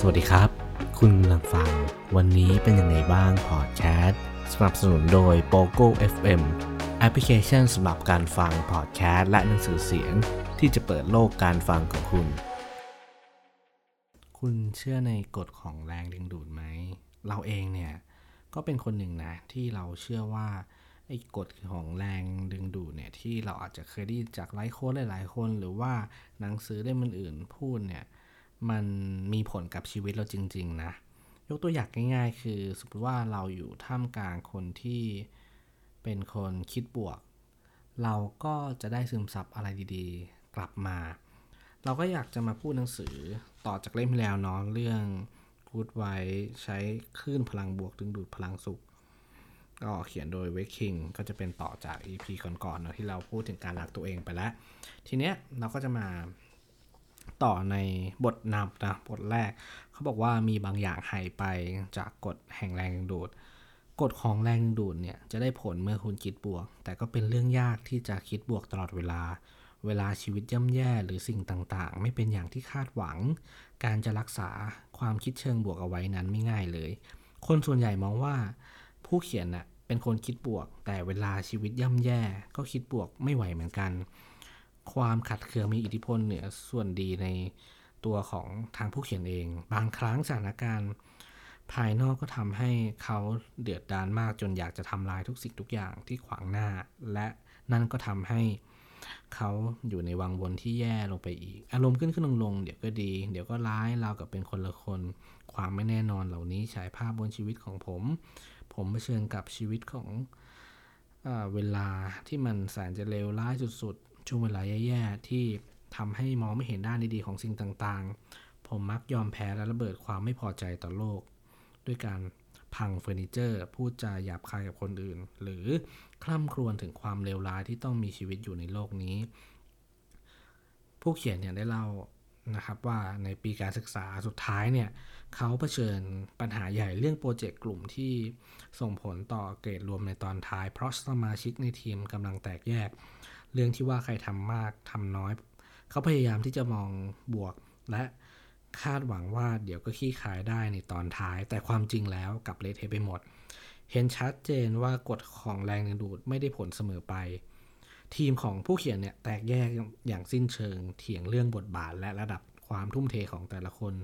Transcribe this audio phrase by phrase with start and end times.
[0.00, 0.50] สวัสดีครับ
[0.98, 1.70] คุณกำลังฟัง
[2.16, 6.42] วันนี้เป็นยังไงบ้างพอดแคสต์สนับสนุนโดย POGO FM
[6.98, 10.14] แอปพลิเคชันสำหรับการฟังพอดแคสต์และหนังสือเสียง
[10.58, 12.26] ที่จะเปิดโลกการฟังของคุณ
[14.38, 16.62] คุณเชื่อในกฎของแรงดึงดูดไหม
[17.28, 17.92] เราเองเนี่ย
[18.54, 20.48] ก็เป็นคนหนึ่งนะที่เราเชื่อว่า
[21.06, 22.22] ไอ้กฎของแรง
[22.52, 25.92] ดึงดูดเนี่ยที่เราอาจจะเคยได้จากไลฟ์โค้ดหลายๆคน หรือว่า
[26.40, 28.06] หนังสือเล่มอื่นๆพูดเนี่ย
[28.70, 28.84] มัน
[29.32, 30.92] มีผลกับชีวิตเราจริง ๆ นะ
[31.48, 35.02] ยกตัวอย่างง่าย ๆ คือสมมติว่าเราอยู่ท่ามกลางคนที่
[36.02, 37.18] เป็นคนคิดบวก
[38.02, 40.98] เราก็จะได้ซึมซับอะไรดีๆ กลับมา
[41.84, 43.16] เราก็อยากจะมาพูดหนังสือ
[43.66, 45.02] ต่อจากเล่มที่แล้วเนาะเรื่อง
[45.70, 46.16] Good ไว้
[46.62, 46.78] ใช้
[47.18, 48.80] คลื่นพลังบวกดึงดูดพลังสุข
[49.82, 54.50] ก็เขียนโดยเวคิงก็จะเป็นต่อจาก EP ก่อนๆเนาะที่เราพูดถึงการรักตัวเองไปแล้ว
[55.06, 56.06] ทีเนี้ยเราก็จะมา
[57.44, 57.76] ต่อใน
[58.24, 59.50] บทนำนะบทแรก
[59.92, 61.44] เขาบอกว่ามีบางอย่างหายไป
[61.96, 63.30] จากกฎแห่งแรงดูด
[64.00, 69.22] กฎของแรงดึงดูดเนี่ยจะได้ผลเมื่อคุณคิดบวก แต่ก็เป็นเรื่องยากที่จะคิดบวกตลอดเวลา
[69.86, 73.18] เวลาชีวิตย่ำแย่หรือสิ่งต่างๆ ไม่เป็นอย่างที่คาดหวัง
[73.84, 74.50] การจะรักษา
[74.98, 76.90] ความคิดเชิงบวกเอาไว้นั้นไม่ง่ายเลย
[77.46, 78.36] คนส่วนใหญ่มองว่า
[79.06, 82.20] ผู้เขียนน่ะเป็นคนคิดบวก แต่เวลาชีวิตย่ำแย่
[82.56, 83.90] ก็คิดบวกไม่ไหวเหมือนกัน
[84.94, 87.28] ความขัดเคืองมีอิทธิพลเหนือส่วนดีใน
[88.04, 90.90] ตัวของทางผู้เขียนเอง บางครั้งสถานการณ์
[91.72, 92.70] ภายนอกก็ทำให้
[93.02, 93.18] เขา
[93.62, 96.68] เดือดดานมากจนอยากจะทำลายทุกสิ่งทุกอย่างที่ขวางหน้า
[97.12, 97.26] และ
[97.72, 98.42] นั่นก็ทำให้
[99.34, 99.50] เขา
[99.88, 105.00] อยู่ในวังวนที่แย่ลงไปอีก อารมณ์ขึ้นขึ้นลงลงเดี๋ยวก็ดี เดี๋ยวก็ร้ายเรากับเป็นคนละคน
[105.52, 108.02] ความไม่แน่นอนเหล่านี้ฉายภาพบนชีวิตของผม
[108.74, 110.08] ผมเผชิญกับชีวิตของ
[111.24, 111.88] เอเวลา
[112.28, 113.96] ที่มันแสนจะเลวร้ายสุด
[114.28, 115.44] ช่วงเวลาแย่ๆที่
[115.96, 121.20] ทำให้มองไม่เห็นด้านดีๆของสิ่งต่างๆ ผมมักยอมแพ้และระเบิดความไม่พอใจต่อโลก
[121.86, 122.20] ด้วยการ
[122.74, 125.66] พังเฟอร์นิเจอร์ พูดจาหยาบคายกับคนอื่น หรือ
[126.22, 129.16] คล่ำครวญถึงความเลวร้ายที่ต้องมีชีวิตอยู่ในโลกนี้
[131.02, 131.86] ผู้เขียนเนี่ยได้เล่า
[132.54, 134.88] นะครับว่าในปีการศึกษาสุดท้ายเนี่ย
[135.36, 136.00] เขาเผชิญ
[136.40, 138.12] ปัญหาใหญ่เรื่องโปรเจกต์กลุ่มที่
[138.80, 142.90] ส่งผลต่อเกรดรวมในตอนท้าย เพราะสมาชิกในทีมกำลังแตกแยก
[143.54, 145.32] เรื่องที่ว่าใครทำมากทำน้อย
[145.90, 146.90] เขาพยายามที่จะมอง
[147.34, 147.54] บวก
[147.90, 148.02] และ
[148.82, 153.20] คาดหวังว่าเดี๋ยวก็ขี้ขายได้ในตอนท้าย แต่ความจริงแล้วกลับเละเทะไปหมด
[153.92, 157.14] เห็นชัดเจนว่ากฎของแรงดึงดูดไม่ได้ผลเสมอไป
[158.16, 159.68] ทีมของผู้เขียนเนี่ยแตกแยก
[160.08, 163.94] อย่างสิ้นเชิงเถียงเรื่องบทบาทและระดับความทุ่มเทของแต่ละคน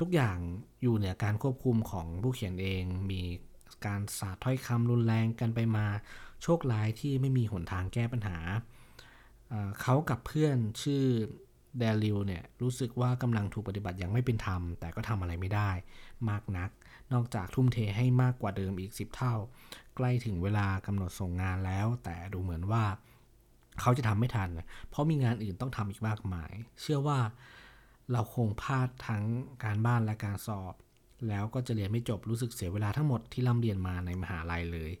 [0.00, 0.38] ทุกอย่าง
[0.82, 3.22] อยู่เหนือการควบคุมของผู้เขียนเองมี
[3.86, 5.86] การสาดถ้อยคำรุนแรงกันไปมา
[6.42, 8.38] โชคร้ายที่ไม่มีหนทางแก้ปัญหา
[9.82, 11.04] เขากับเพื่อนชื่อ
[11.78, 15.70] เดลิวเนี่ยรู้สึกว่ากำลังถูกปฏิบัติอย่างไม่เป็นธรรม แต่ก็ทำอะไรไม่ได้
[16.30, 16.70] มากนัก
[17.12, 19.34] นอกจากทุ่มเทให้มากกว่าเดิมอีก 10 เท่า
[19.96, 22.84] ใกล้ถึงเวลากำหนดส่งงานแล้ว แต่ดูเหมือนว่า
[23.80, 24.48] เขาจะทำไม่ทัน
[24.88, 27.18] เพราะมีงานอื่นต้องทำอีกมากมาย เชื่อว่า
[28.12, 29.24] เราคงพลาดทั้ง
[29.64, 30.74] การบ้านและการสอบ
[31.28, 34.92] แล้วก็จะเรียนไม่จบรู้สึกเสียเวลาทั้งหมดที่ร่ำเรียนมาในมหาลัยเลย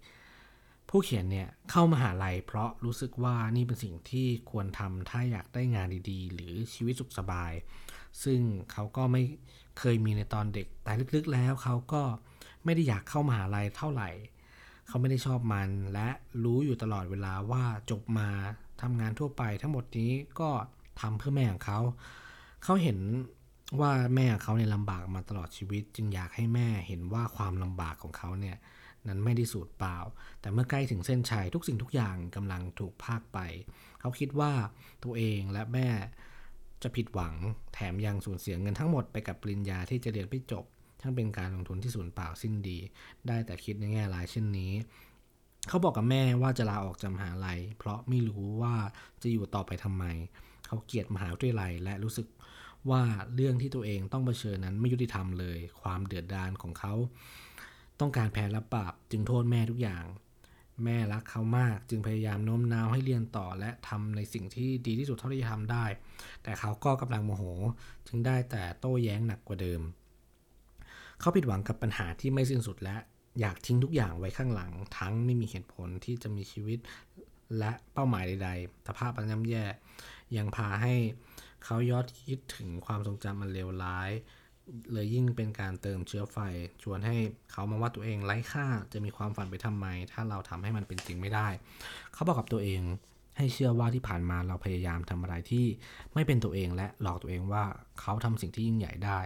[0.88, 7.52] ผู้เขียนเนี่ยเข้ามหาลัยเพราะรู้สึกว่านี่เป็นสิ่งที่ควรทำถ้าอยากได้งานดีๆ หรือชีวิตสุขสบาย
[8.24, 8.40] ซึ่ง
[8.72, 9.22] เขาก็ไม่
[9.78, 12.02] เคยมีในตอนเด็กแต่ลึกๆแล้วเขาก็
[12.64, 14.10] ไม่ได้อยากเข้ามหาลัยเท่าไหร่
[14.88, 16.08] เขาไม่ได้ชอบมันและ
[16.44, 18.28] รู้อยู่ตลอดเวลาว่าจบมา
[18.82, 20.50] ทำงานทั่วไปทั้งหมดนี้ก็
[21.00, 21.80] ทำเพื่อแม่ของเขา
[22.64, 22.98] เขาเห็น
[23.80, 28.56] ว่าแม่เขาเนี่ยลำบากมาตลอดชีวิต จึงอยากให้แม่เห็นว่าความลำบากของเขาเนี่ย
[29.08, 29.98] นั้นไม่ได้สูญเปล่า
[30.40, 33.38] แต่เมื่อใกล้ถึงเส้นชัยทุกสิ่งทุกอย่างกำลังถูกพากไป
[34.00, 34.52] เขาคิดว่า
[35.04, 35.88] ตัวเองและแม่
[36.82, 37.34] จะผิดหวัง
[37.74, 40.64] แถมยังสูญเสียเงินทั้งหมดไปกับปริญญาที่จะเรียนไม่จบ
[41.02, 42.78] ทั้งเป็นการลงทุนที่สูญเปล่าสิ้นดี
[43.26, 44.72] ได้แต่คิดในแง่ร้ายเช่นนี้
[45.68, 48.74] เขาบอกกับแม่ว่าจะลาออกจากมหาลัย เพราะไม่รู้ว่า
[49.22, 50.04] จะอยู่ต่อไปทำไม
[50.66, 52.26] เขาเกลียดมหาวิทยาลัยและรู้สึก
[52.90, 53.02] ว่า
[53.34, 56.94] เรื่องที่ตัวเองต้องเผชิญนั้นไม่ยุติธรรมเลย ความเดือดดาลของเขา
[58.00, 60.04] ต้องการแพ้รับปราบจึงโทษแม่ทุกอย่าง
[60.84, 65.84] แม่รักเขามากจึงพยายามโน้มน้าวให้เรียนต่อและทำในสิ่งที่ดีที่สุดเท่าที่จะทำได้
[66.42, 67.44] แต่เขาก็กำลังโมโห
[68.06, 69.80] จึงได้แต่โต้แย้งหนักกว่าเดิม
[71.20, 72.96] เขาผิดหวังกับปัญหาที่ไม่สิ้นสุดและ
[73.40, 76.78] อยากทิ้งทุกอย่างไว้ข้างหลัง ทั้งไม่มีเหตุผลที่จะมีชีวิต
[77.58, 79.64] และเป้าหมายใดๆสภาพอันย่ำแย่
[80.36, 80.94] ยังพาให้
[81.64, 84.10] เขายอดคิดถึงความทรงจำมันเลวร้าย
[84.92, 86.38] เลยยิ่งเป็นการเติมเชื้อไฟ
[86.82, 87.16] ชวนให้
[87.52, 91.48] เขามาว่าตัวเองไร้ค่าจะมีความฝันไปทำไม ถ้าเราทำให้มันเป็นจริงไม่ได้
[92.12, 92.82] เขาบอกกับตัวเอง
[93.36, 95.66] ให้เชื่อว่าที่ผ่านมาเราพยายามทำอะไรที่
[96.14, 97.64] ไม่เป็นตัวเองและหลอกตัวเองว่า
[98.00, 99.18] เขาทำสิ่งที่ยิ่งใหญ่ได้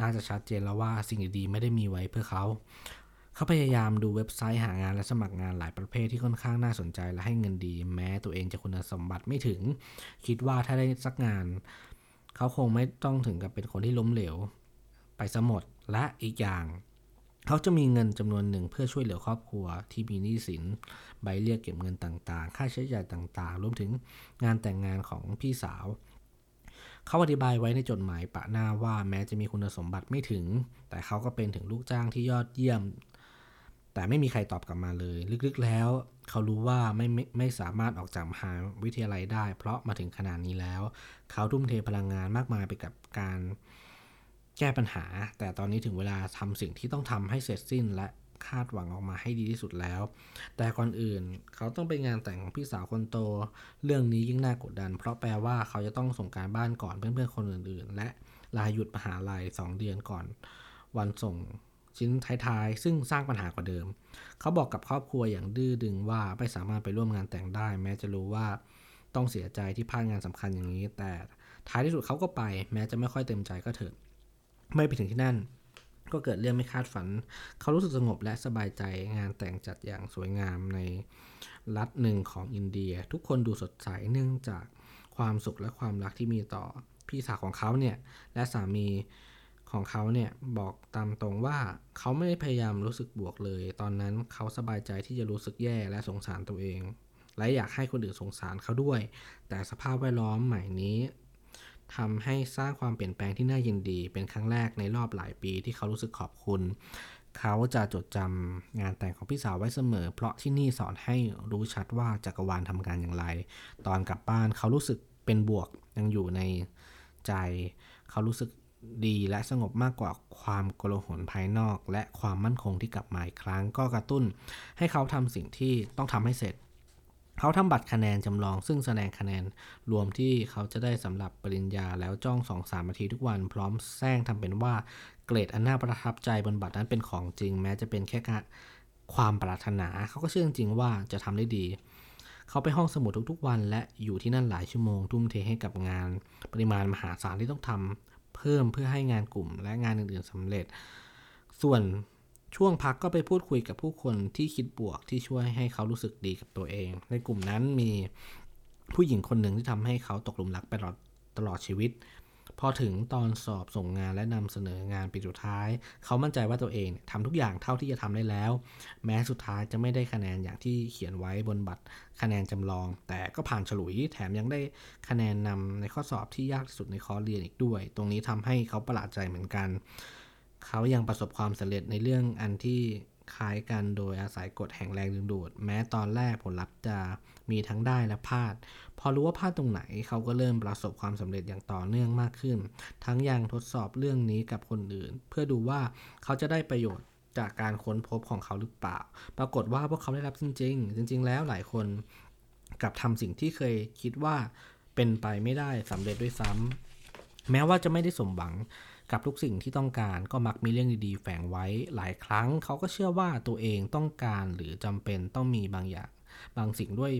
[0.00, 2.44] น่าจะชัดเจนแล้วว่าสิ่งดีๆไม่ได้มีไว้เพื่อเขา
[3.34, 9.60] เขาพยายามดูเว็บไซต์หางานและสมัครงานหลายประเภทที่ค่อนข้างน่าสนใจและให้เงินดี แม้ตัวเองจะคุณสมบัติไม่ถึง
[10.26, 11.44] คิดว่าถ้าได้สักงาน
[12.36, 14.36] เขาคงไม่ต้องถึงกับเป็นคนที่ล้มเหลว
[15.16, 15.62] ไปซะหมด
[15.92, 16.64] และอีกอย่าง
[17.46, 20.62] เขาจะมีเงินจำนวนหนึ่งเพื่อช่วยเหลือครอบครัวที่มีหนี้สิน
[21.22, 23.90] ใบเรียกเก็บเงินต่างๆ ค่าใช้จ่ายต่างๆ รวมถึง
[24.44, 25.84] งานแต่งงานของพี่สาว
[27.06, 30.44] เขาอธิบายไว้ในจดหมายปะหน้าว่าแม้จะมีคุณสมบัติไม่ถึง
[30.90, 32.82] แต่เขาก็เป็นถึงลูกจ้างที่ยอดเยี่ยม
[33.94, 35.88] แต่ไม่มีใครตอบกลับมาเลย ลึกๆแล้ว
[36.30, 38.52] เขารู้ว่าไม่ไม่ไม่สามารถออกจากมหา
[38.82, 40.82] วิทยาลัยได้ เพราะมาถึงขนาดนี้แล้ว
[41.30, 43.38] เขาทุ่มเทพลังงานมากมายไปกับการ
[44.58, 45.04] แก้ปัญหา
[45.38, 48.06] แต่ตอนนี้ถึงเวลาทำสิ่งที่ต้องทำให้เสร็จสิ้นและ
[48.46, 50.00] คาดหวังออกมาให้ดีที่สุดแล้ว
[50.56, 51.22] แต่ก่อนอื่น
[51.56, 53.16] เขาต้องไปงานแต่งของพี่สาวคนโต
[53.84, 58.08] เรื่องนี้ยิ่งน่ากดดัน เพราะแปลว่าเขาจะต้องส่งการบ้านก่อนเพื่อนๆคนอื่น ๆ และ
[58.56, 60.24] ลาหยุดมหาลัย 2 เดือนก่อน
[60.96, 61.36] วันส่ง
[61.98, 62.10] ชิ้น
[62.46, 63.86] ท้ายๆ ซึ่งสร้างปัญหากว่าเดิม
[64.40, 68.46] เขาบอกกับครอบครัวอย่างดื้อดึงว่าไม่สามารถไปร่วมงานแต่งได้ แม้จะรู้ว่า
[69.14, 71.12] ต้องเสียใจที่พลาดงานสำคัญอย่างนี้ แต่
[71.68, 72.42] ท้ายที่สุดเขาก็ไป
[72.72, 73.94] แม้จะไม่ค่อยเต็มใจก็เถอะ
[74.74, 75.36] ไม่ไปถึงที่นั่น
[76.12, 77.08] ก็เกิดเรื่องไม่คาดฝัน
[77.60, 78.82] เขารู้สึกสงบและสบายใจ
[79.16, 80.80] งานแต่งจัดอย่างสวยงามใน
[81.76, 84.64] รัฐหนึ่งของอินเดีย ทุกคนดูสดใสเนื่องจาก
[85.16, 86.64] ความสุขและความรักที่มีต่อ
[87.08, 87.96] พี่สาวของเขาเนี่ย
[88.34, 88.86] และสามี
[89.72, 91.58] ของเขาเนี่ยบอกตามตรงว่า
[91.98, 96.80] เขาไม่ได้พยายามรู้สึกบวกเลย ตอนนั้นเขาสบายใจที่จะรู้สึกแย่และสงสารตัวเอง
[97.38, 99.00] และอยากให้คนอื่นสงสารเขาด้วย
[99.48, 100.98] แต่สภาพแวดล้อมใหม่นี้
[101.96, 106.60] ทำให้สร้างความเปลี่ยนแปลงที่น่ายินดี เป็นครั้งแรกในรอบหลายปีที่เขารู้สึกขอบคุณ
[107.38, 111.16] เขาจะจดจำงานแต่งของพี่สาวไว้เสมอ เพราะที่นี่สอนให้
[111.52, 113.24] รู้ชัดว่าจักรวาลทำงานอย่างไร
[113.86, 116.40] ตอนกลับบ้านเขารู้สึกเป็นบวกยังอยู่ใน
[117.26, 117.32] ใจ
[118.10, 118.48] เขารู้สึก
[119.06, 120.10] ดีและสงบมากกว่า
[120.40, 124.24] ความโกลาหลภายนอก และความมั่นคงที่กลับมาอีกครั้ง ก็กระตุ้น
[124.78, 126.54] ให้เขาทำสิ่งที่ต้องทำให้เสร็จ
[127.38, 129.42] เขาทำบัตรคะแนนจำลอง ซึ่งแสดงคะแนน
[129.90, 134.74] รวมที่เขาจะได้สำหรับปริญญาแล้วจ้องสองสามนาทีทุกวันพร้อมแซงทำเป็นว่า
[135.26, 138.18] เกรดอันน่าประทับใจบนบัตรนั้นเป็นของจริง แม้จะเป็นแค่
[139.14, 141.64] ความปรารถนา เขาก็เชื่อจริงว่าจะทำได้ดี
[142.48, 146.08] เขาไปห้องสมุดทุกๆวันและอยู่ที่นั่นหลายชั่วโมงทุ่มเทให้กับงาน
[146.52, 150.66] ปริมาณมหาศาลที่ต้องทำ เพิ่มเพื่อให้งานกลุ่มและงานอื่นๆสำเร็จ
[151.62, 151.82] ส่วน
[152.56, 157.90] ช่วงพักก็ไปพูดคุยกับผู้คนที่คิดบวกที่ช่วยให้เขารู้สึกดีกับตัวเอง ในกลุ่มนั้นมี
[158.94, 160.96] ผู้หญิงคนหนึ่งที่ทำให้เขาตกหลุมรักไปตลอด
[161.38, 161.90] ตลอดชีวิต
[162.60, 165.68] พอถึงตอนสอบส่งงานและนำเสนองานปีสุดท้าย
[166.04, 168.50] เขามั่นใจว่าตัวเองทำทุกอย่างเท่าที่จะทำได้แล้ว
[169.04, 171.84] แม้สุดท้ายจะไม่ได้คะแนนอย่างที่เขียนไว้บนบัตร
[172.20, 174.60] คะแนนจำลอง แต่ก็ผ่านฉลุยแถมยังได้
[175.08, 179.68] คะแนนนำในข้อสอบที่ยากที่สุดในคอร์สเรียนอีกด้วย ตรงนี้ทำให้เขาประหลาดใจเหมือนกัน
[180.66, 182.80] เขายังประสบความสำเร็จในเรื่องอันที่
[183.34, 186.98] คล้ายกันโดยอาศัยกฎแห่งแรงดึงดูด แม้ตอนแรกผลลัพธ์จะ
[187.52, 188.54] มีทั้งได้และพลาด
[188.98, 192.58] พอรู้ว่าพลาดตรงไหนเขาก็เริ่มประสบความสำเร็จอย่างต่อเนื่องมากขึ้น
[193.04, 195.80] ทั้งยังทดสอบเรื่องนี้กับคนอื่น เพื่อดูว่า
[196.24, 197.06] เขาจะได้ประโยชน์
[197.38, 198.98] จากการค้นพบของเขาหรือเปล่า
[199.38, 201.86] ปรากฏว่าพวกเขาได้รับจริง ๆ จริง ๆ แล้วหลายคน
[202.82, 204.36] กลับทำสิ่งที่เคยคิดว่า
[204.94, 208.54] เป็นไปไม่ได้สำเร็จด้วยซ้ำแม้ว่าจะไม่ได้สมหวัง
[209.12, 216.10] กับทุกสิ่งที่ต้องการก็มักมีเรื่องดีๆ แฝงไว้หลายครั้ง เขาก็เชื่อว่าตัวเองต้องการหรือจำเป็นต้องมีบางอย่าง
[216.56, 217.12] บางสิ่งด้วย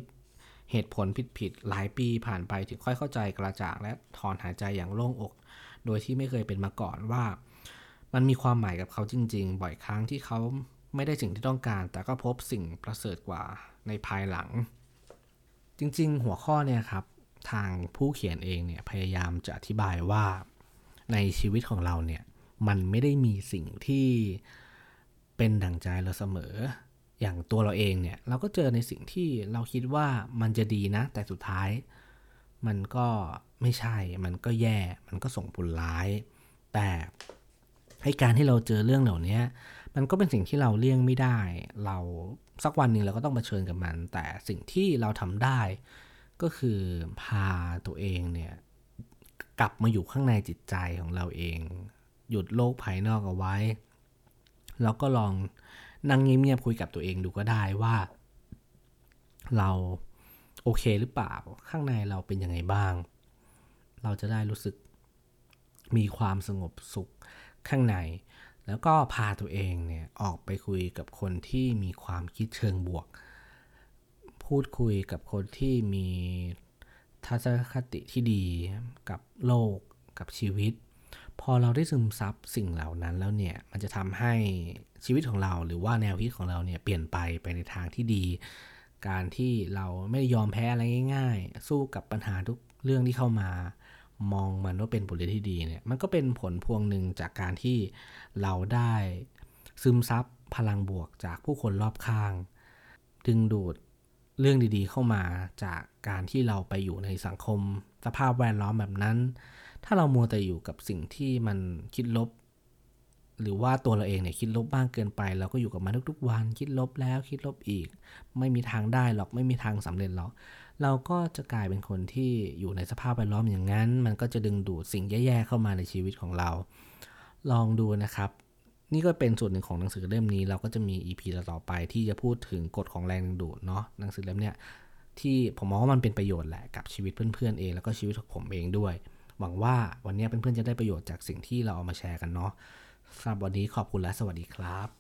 [0.71, 1.07] เหตุผล
[1.39, 5.33] ผิดๆหลายปีผ่านไปถึงค่อยเข้าใจกระจ่างและถอนหายใจอย่างโล่งอก
[5.87, 7.25] โดยที่ไม่เคยเป็นมาก่อนว่า
[8.15, 10.39] มันมีความหมายกับเขาจริง ๆ บ่อยครั้งที่เขา
[10.95, 13.43] ไม่ได้สิ่งที่ต้องการ แต่ก็พบสิ่งประเสริฐกว่า
[13.89, 14.49] ในภายหลัง
[15.79, 17.05] จริง ๆ หัวข้อเนี่ยครับ
[17.51, 20.25] ทางผู้เขียนเองเนี่ยพยายามจะอธิบายว่า
[21.13, 22.23] ในชีวิตของเราเนี่ย
[22.69, 24.09] มันไม่ได้มีสิ่งที่
[25.37, 26.55] เป็นดั่งใจเราเสมอ
[27.21, 30.07] อย่างตัวเราเองเนี่ยเราก็เจอในสิ่งที่เราคิดว่า
[30.41, 31.69] มันจะดีนะ แต่สุดท้าย
[32.67, 33.07] มันก็
[33.63, 36.09] ไม่ใช่ มันก็แย่ มันก็ส่งผลร้าย
[36.75, 36.89] แต่
[38.03, 39.41] ให้การที่เราเจอเรื่องเหล่านี้
[39.95, 41.39] มันก็เป็นสิ่งที่เราเลี่ยงไม่ได้
[41.85, 41.99] เรา
[42.65, 45.61] สักวันหนึ่งเราก็ต้องเผชิญกับมัน แต่สิ่งที่เราทำได้
[46.43, 46.81] ก็คือ
[47.23, 47.49] พา
[47.87, 48.55] ตัวเองเนี่ย
[49.61, 51.59] กลับมาอยู่ข้างในจิตใจของเราเอง
[52.31, 53.57] หยุดโลกภายนอกเอาไว้
[54.83, 55.33] แล้วก็ลอง
[56.09, 57.97] นั่งเงียบๆคุยกับตัวเองดูก็ได้ว่า
[59.59, 59.71] เรา
[60.65, 61.35] โอเคหรือเปล่า
[61.69, 62.95] ข้างในเราเป็นยังไงบ้าง
[64.03, 64.75] เราจะได้รู้สึก
[65.97, 67.09] มีความสงบสุข
[67.69, 67.97] ข้างใน
[68.67, 73.07] แล้วก็พาตัวเองเนี่ยออกไปคุยกับคนที่มีความคิดเชิงบวก
[74.43, 76.09] พพูดคุยกับคนที่มี
[77.27, 78.45] ทัศนคติที่ดี
[79.11, 79.77] กับโลก
[80.19, 80.73] กับชีวิต
[81.41, 84.35] พอเราได้ซึมซับสิ่งเหล่านั้นแล้วเนี่ย มันจะทำให้
[85.05, 88.25] ชีวิตของเราหรือว่าแนวคิดของเราเนี่ยเปลี่ยนไปไปในทางที่ดี
[89.09, 90.83] การที่เราไม่ยอมแพ้อะไร
[91.15, 93.51] ง่าย ๆ สู้กับปัญหาทุกเรื่องที่เข้ามา
[94.33, 97.79] มองมันว่าเป็นบทเรียนที่ดีเนี่ยมันก็เป็นผลพวงหนึ่งจากการที่
[98.43, 98.95] เราได้
[99.83, 102.33] ซึมซับพลังบวกจากผู้คนรอบข้าง
[103.27, 103.75] ดึงดูด
[104.41, 105.23] เรื่องดีๆ เข้ามา
[105.65, 107.61] จากการที่เราไปอยู่ในสังคม
[108.05, 109.17] สภาพแวดล้อมแบบนั้น
[109.85, 111.59] ถ้าเรามัวแต่อยู่กับสิ่งที่มัน
[111.95, 112.29] คิดลบ
[113.43, 117.89] หรือว่าตัวเราเองเนี่ยคิดลบบ้างเกินไป เราก็อยู่กับมันทุกๆวัน คิดลบแล้วคิดลบอีก
[118.39, 120.31] ไม่มีทางได้หรอกไม่มีทางสำเร็จหรอก
[120.83, 126.51] เราก็จะกลายเป็นคนที่อยู่ในสภาพแวดล้อมอย่างนั้น มันก็จะดึงดูดสิ่งแย่ๆเข้ามาในชีวิตของเรา
[127.51, 128.31] ลองดูนะครับ
[128.93, 134.55] นี่ก็เป็นส่วนหนึ่งของหนังสือเล่มนี้ เราก็จะมี EP ต่อไปที่จะพูดถึงกฎของแรงดึงดูดเนาะหนังสือเล่มเนี้ย
[135.21, 138.95] ที่ผมมองว่ามันเป็นประโยชน์แหละกับชีวิตเพื่อนๆเอง แล้วก็ชีวิตของผมเองด้วย
[139.41, 142.53] หวังว่าวันนี้เพื่อนๆจะได้ประโยชน์จากสิ่งที่เราเอามาแชร์กันเนาะ
[143.19, 144.91] สำหรับวันนี้ขอบคุณและสวัสดีครับ